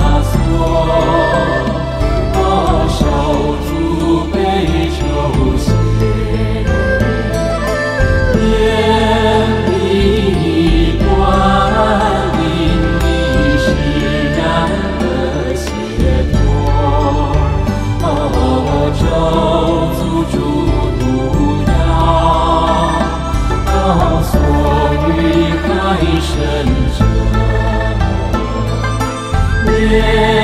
[0.00, 1.61] 枷锁。
[29.92, 30.41] 天。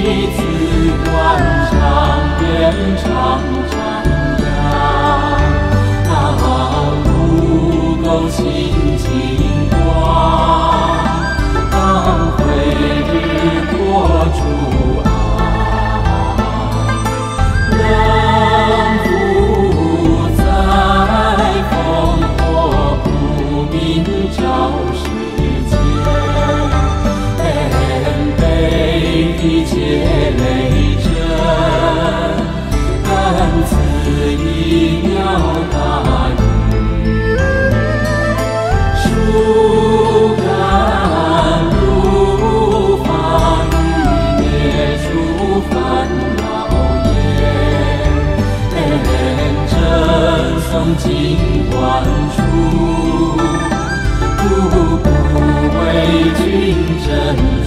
[0.00, 0.38] 一次
[1.04, 1.10] 惯
[1.70, 1.74] 常
[2.38, 3.04] 变成
[3.68, 3.74] 长
[4.46, 4.62] 啊
[7.04, 7.06] 不
[8.02, 8.08] 够
[50.96, 51.36] 尽
[51.70, 52.04] 冠
[52.34, 52.36] 处，
[54.38, 54.74] 步步
[55.74, 55.82] 为
[56.38, 56.42] 军
[57.04, 57.57] 阵。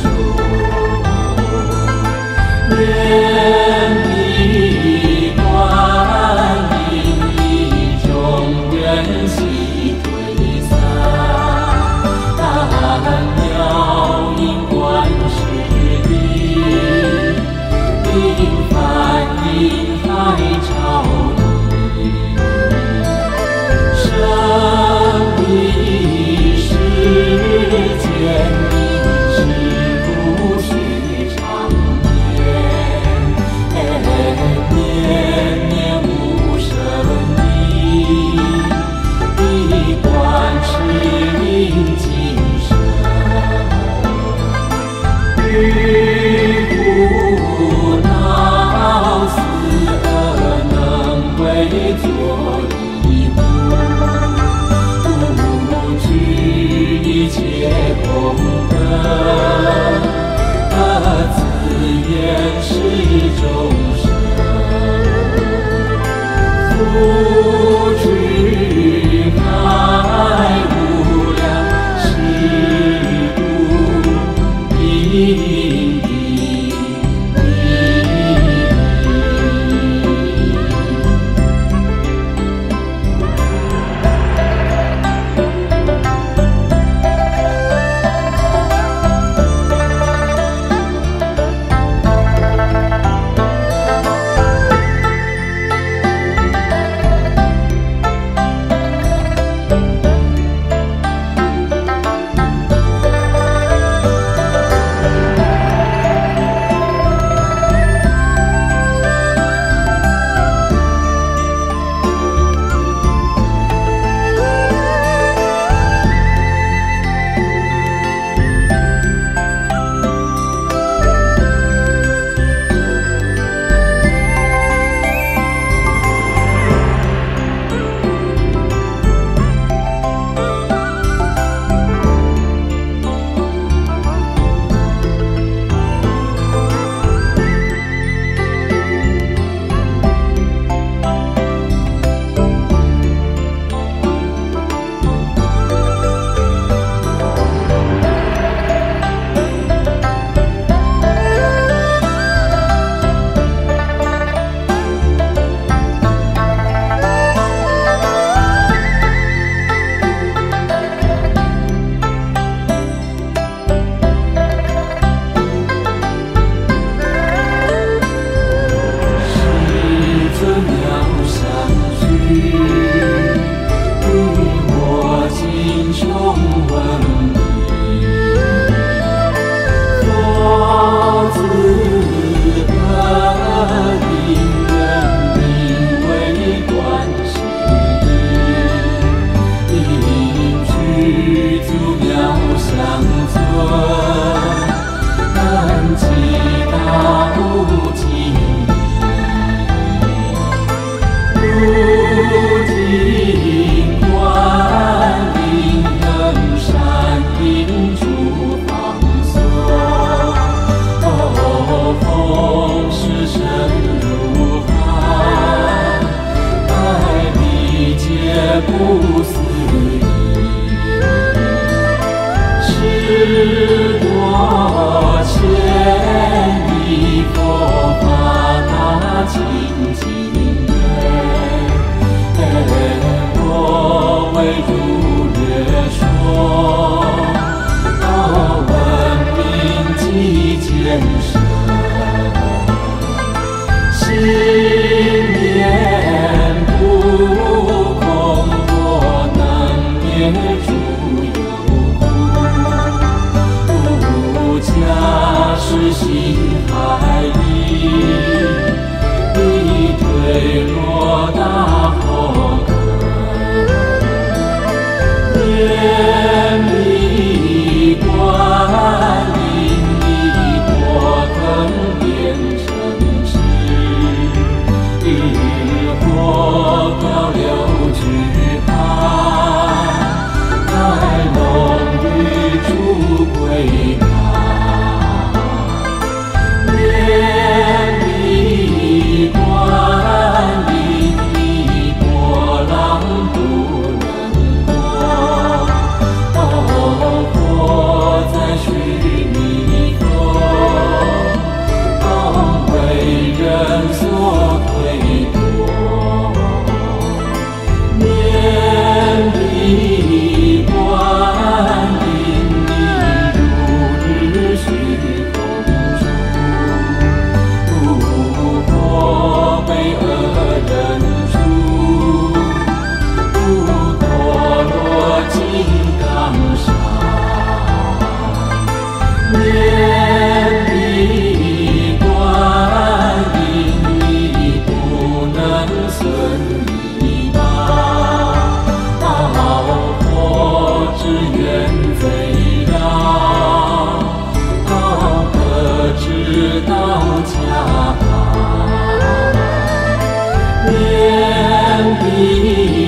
[352.22, 352.81] 你。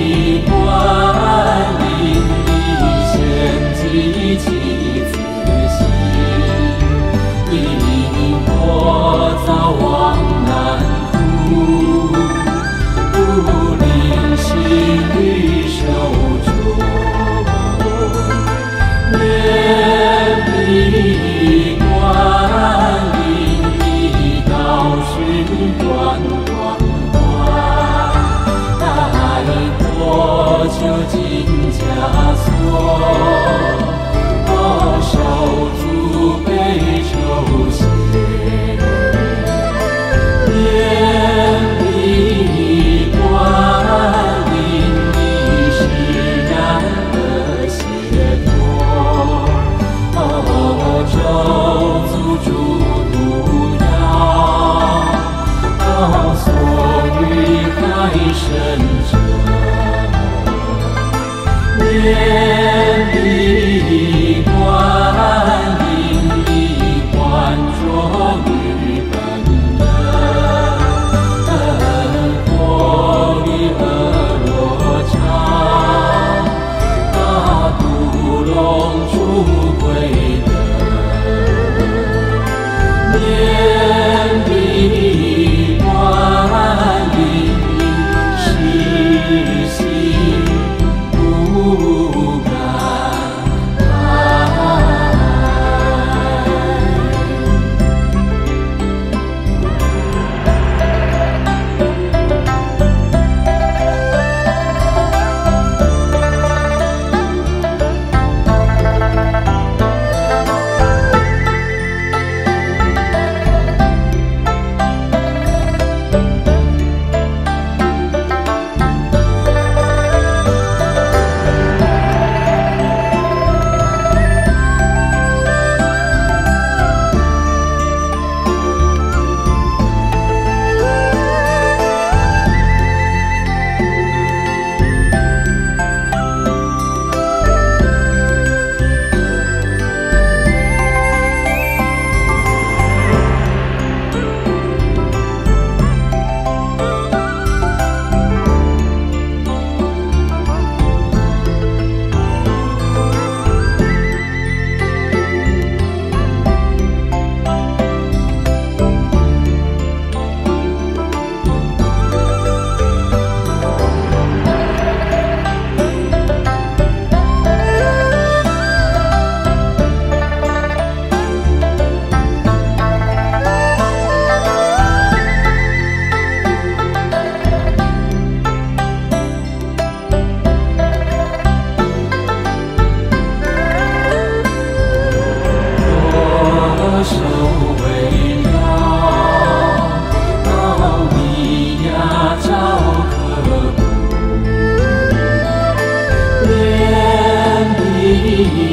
[198.34, 198.63] You.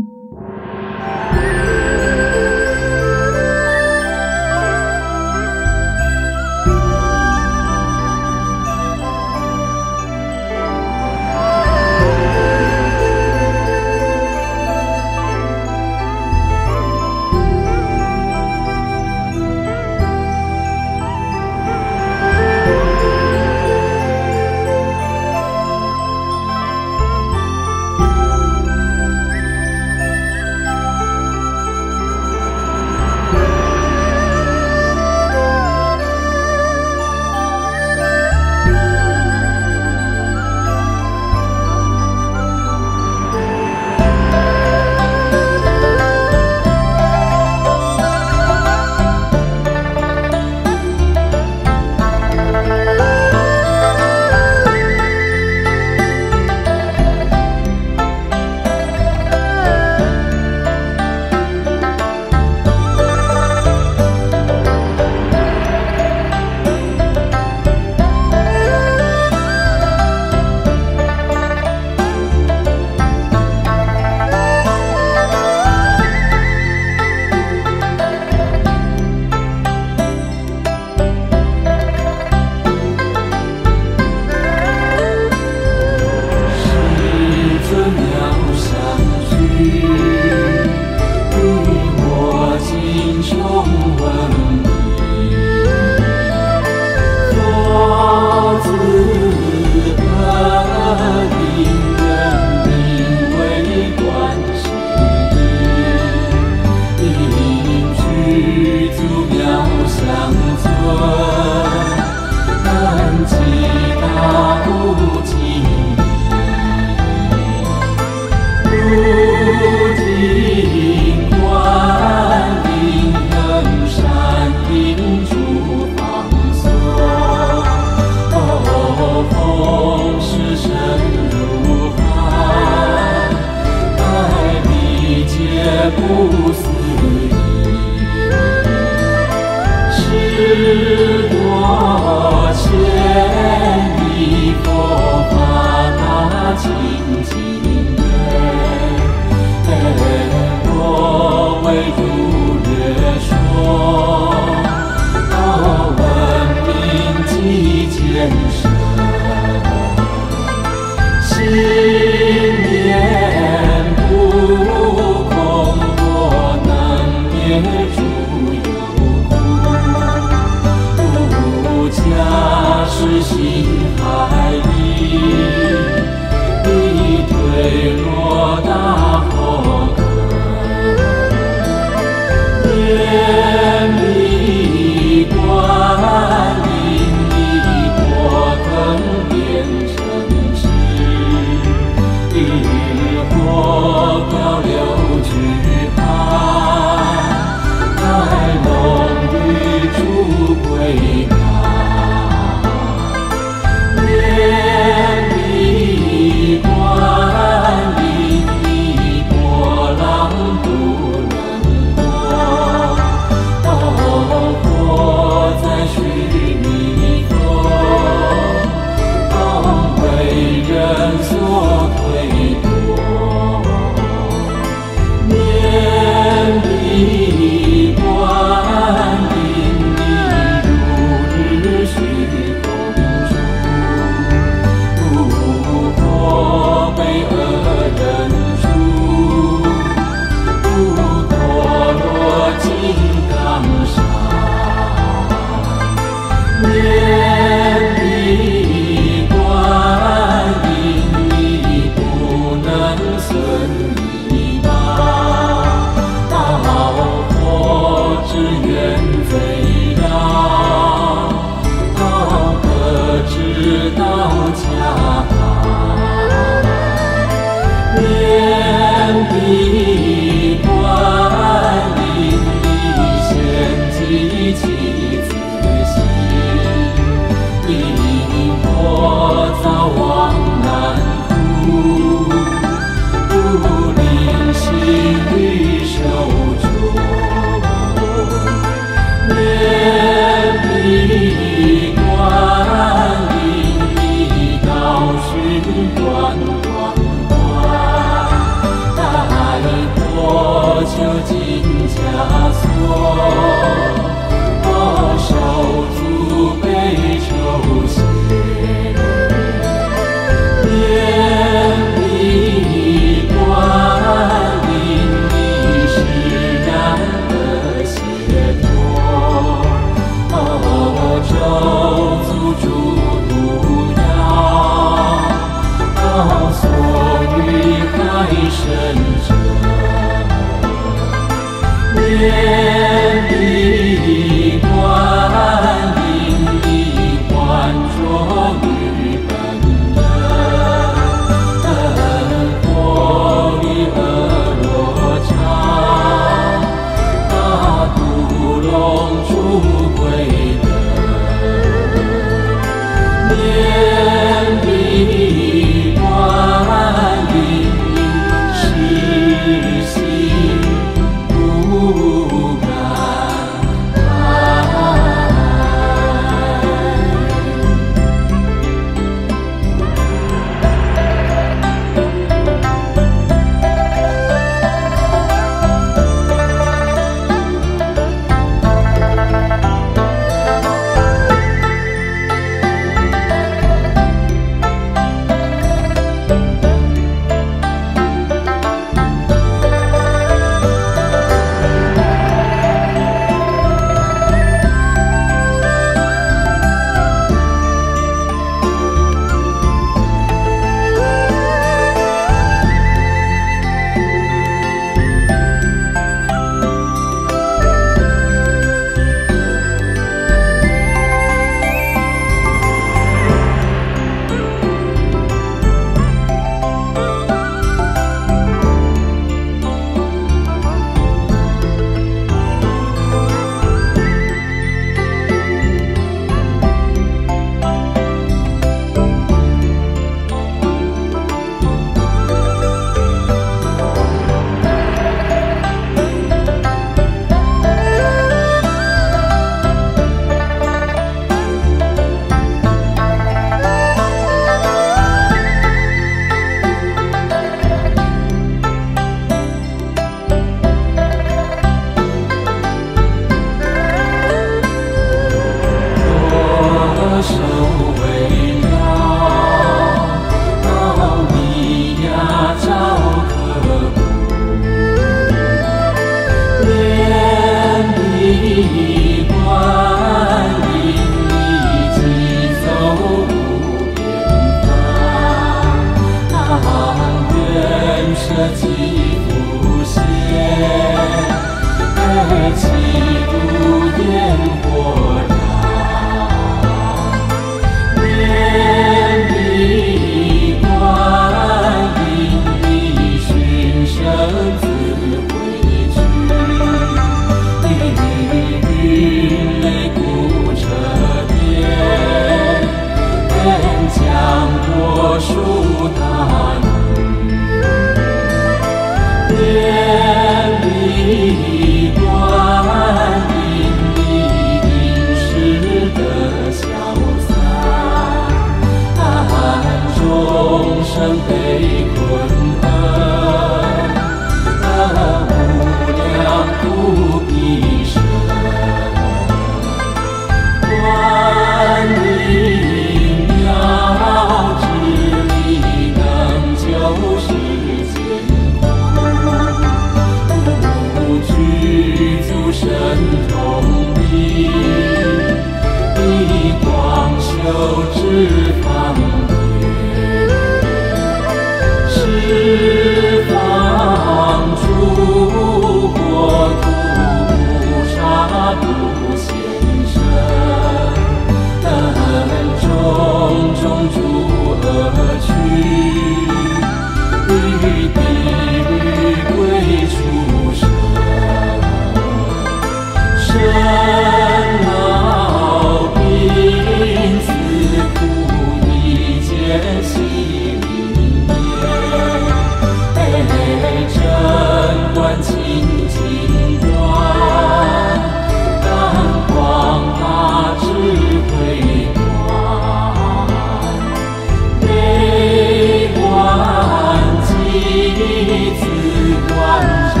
[599.36, 599.60] 断
[599.92, 600.00] 肠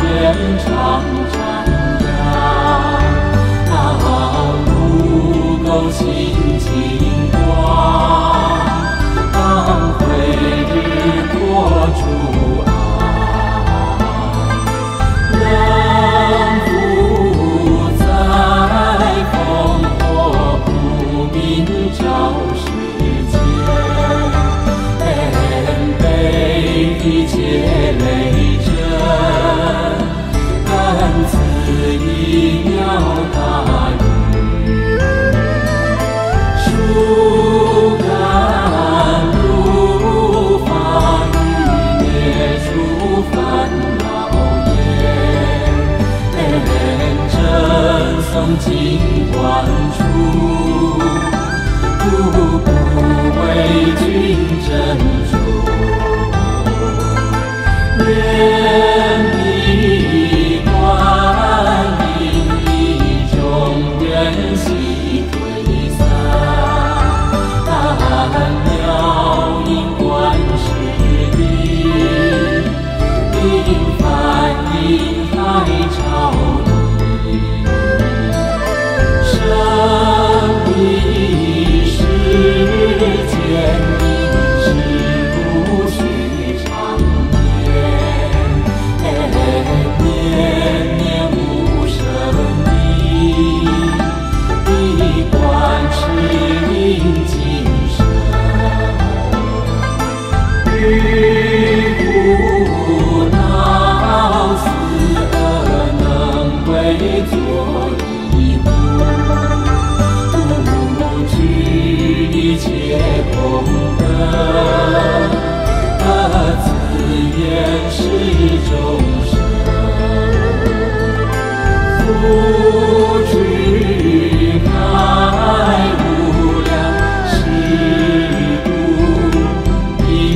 [0.00, 0.66] 边长
[1.30, 1.34] 站
[2.02, 2.10] 样
[3.70, 3.78] 啊
[4.66, 4.68] 不
[5.64, 6.53] 够情
[48.54, 48.83] until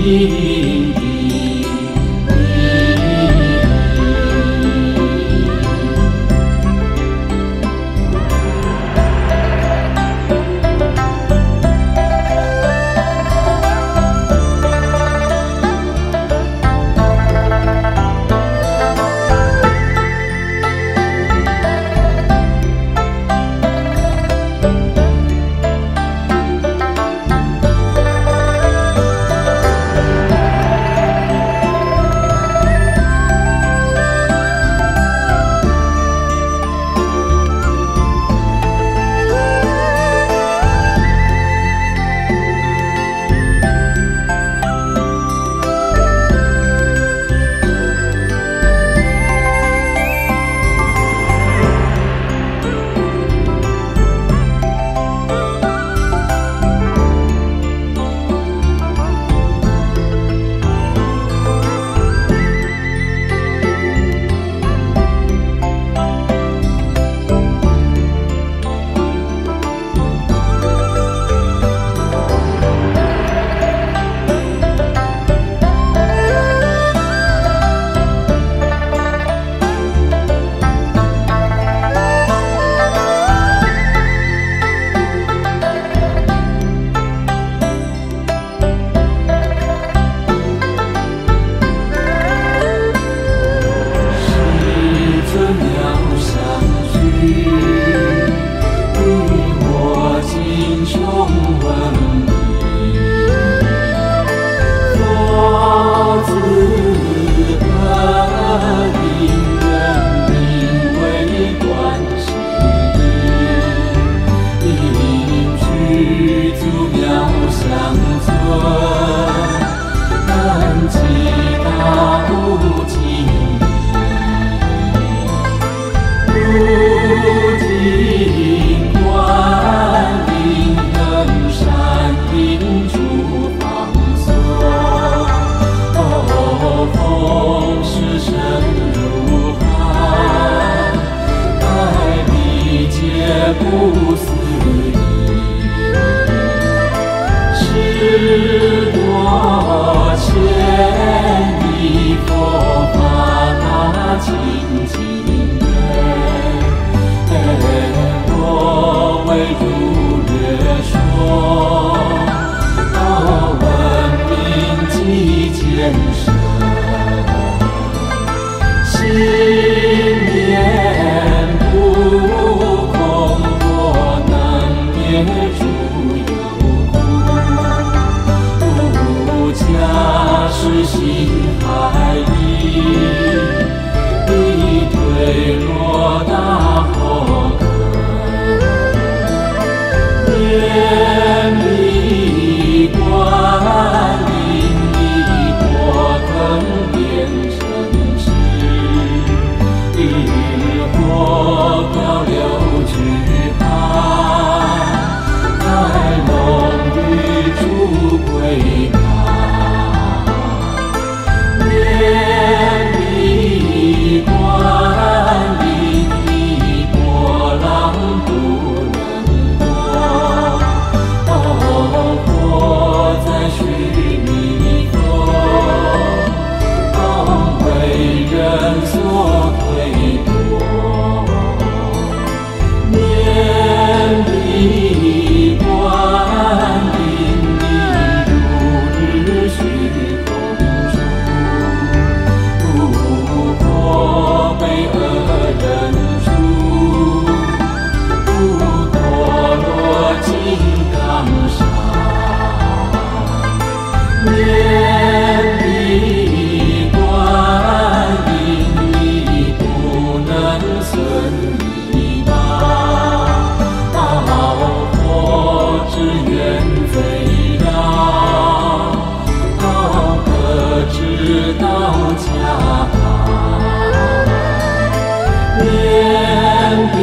[0.09, 0.48] 不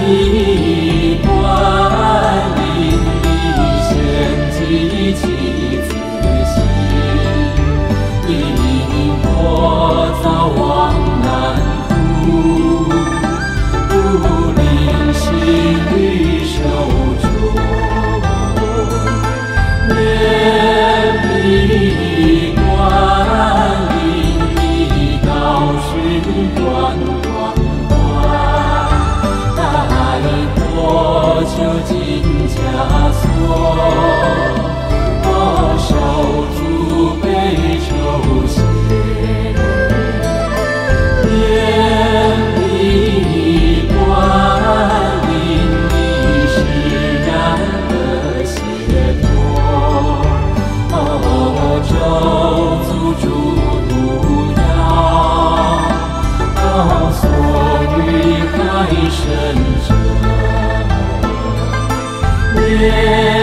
[0.06, 0.35] You.
[62.78, 63.35] 天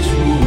[0.00, 0.39] is real.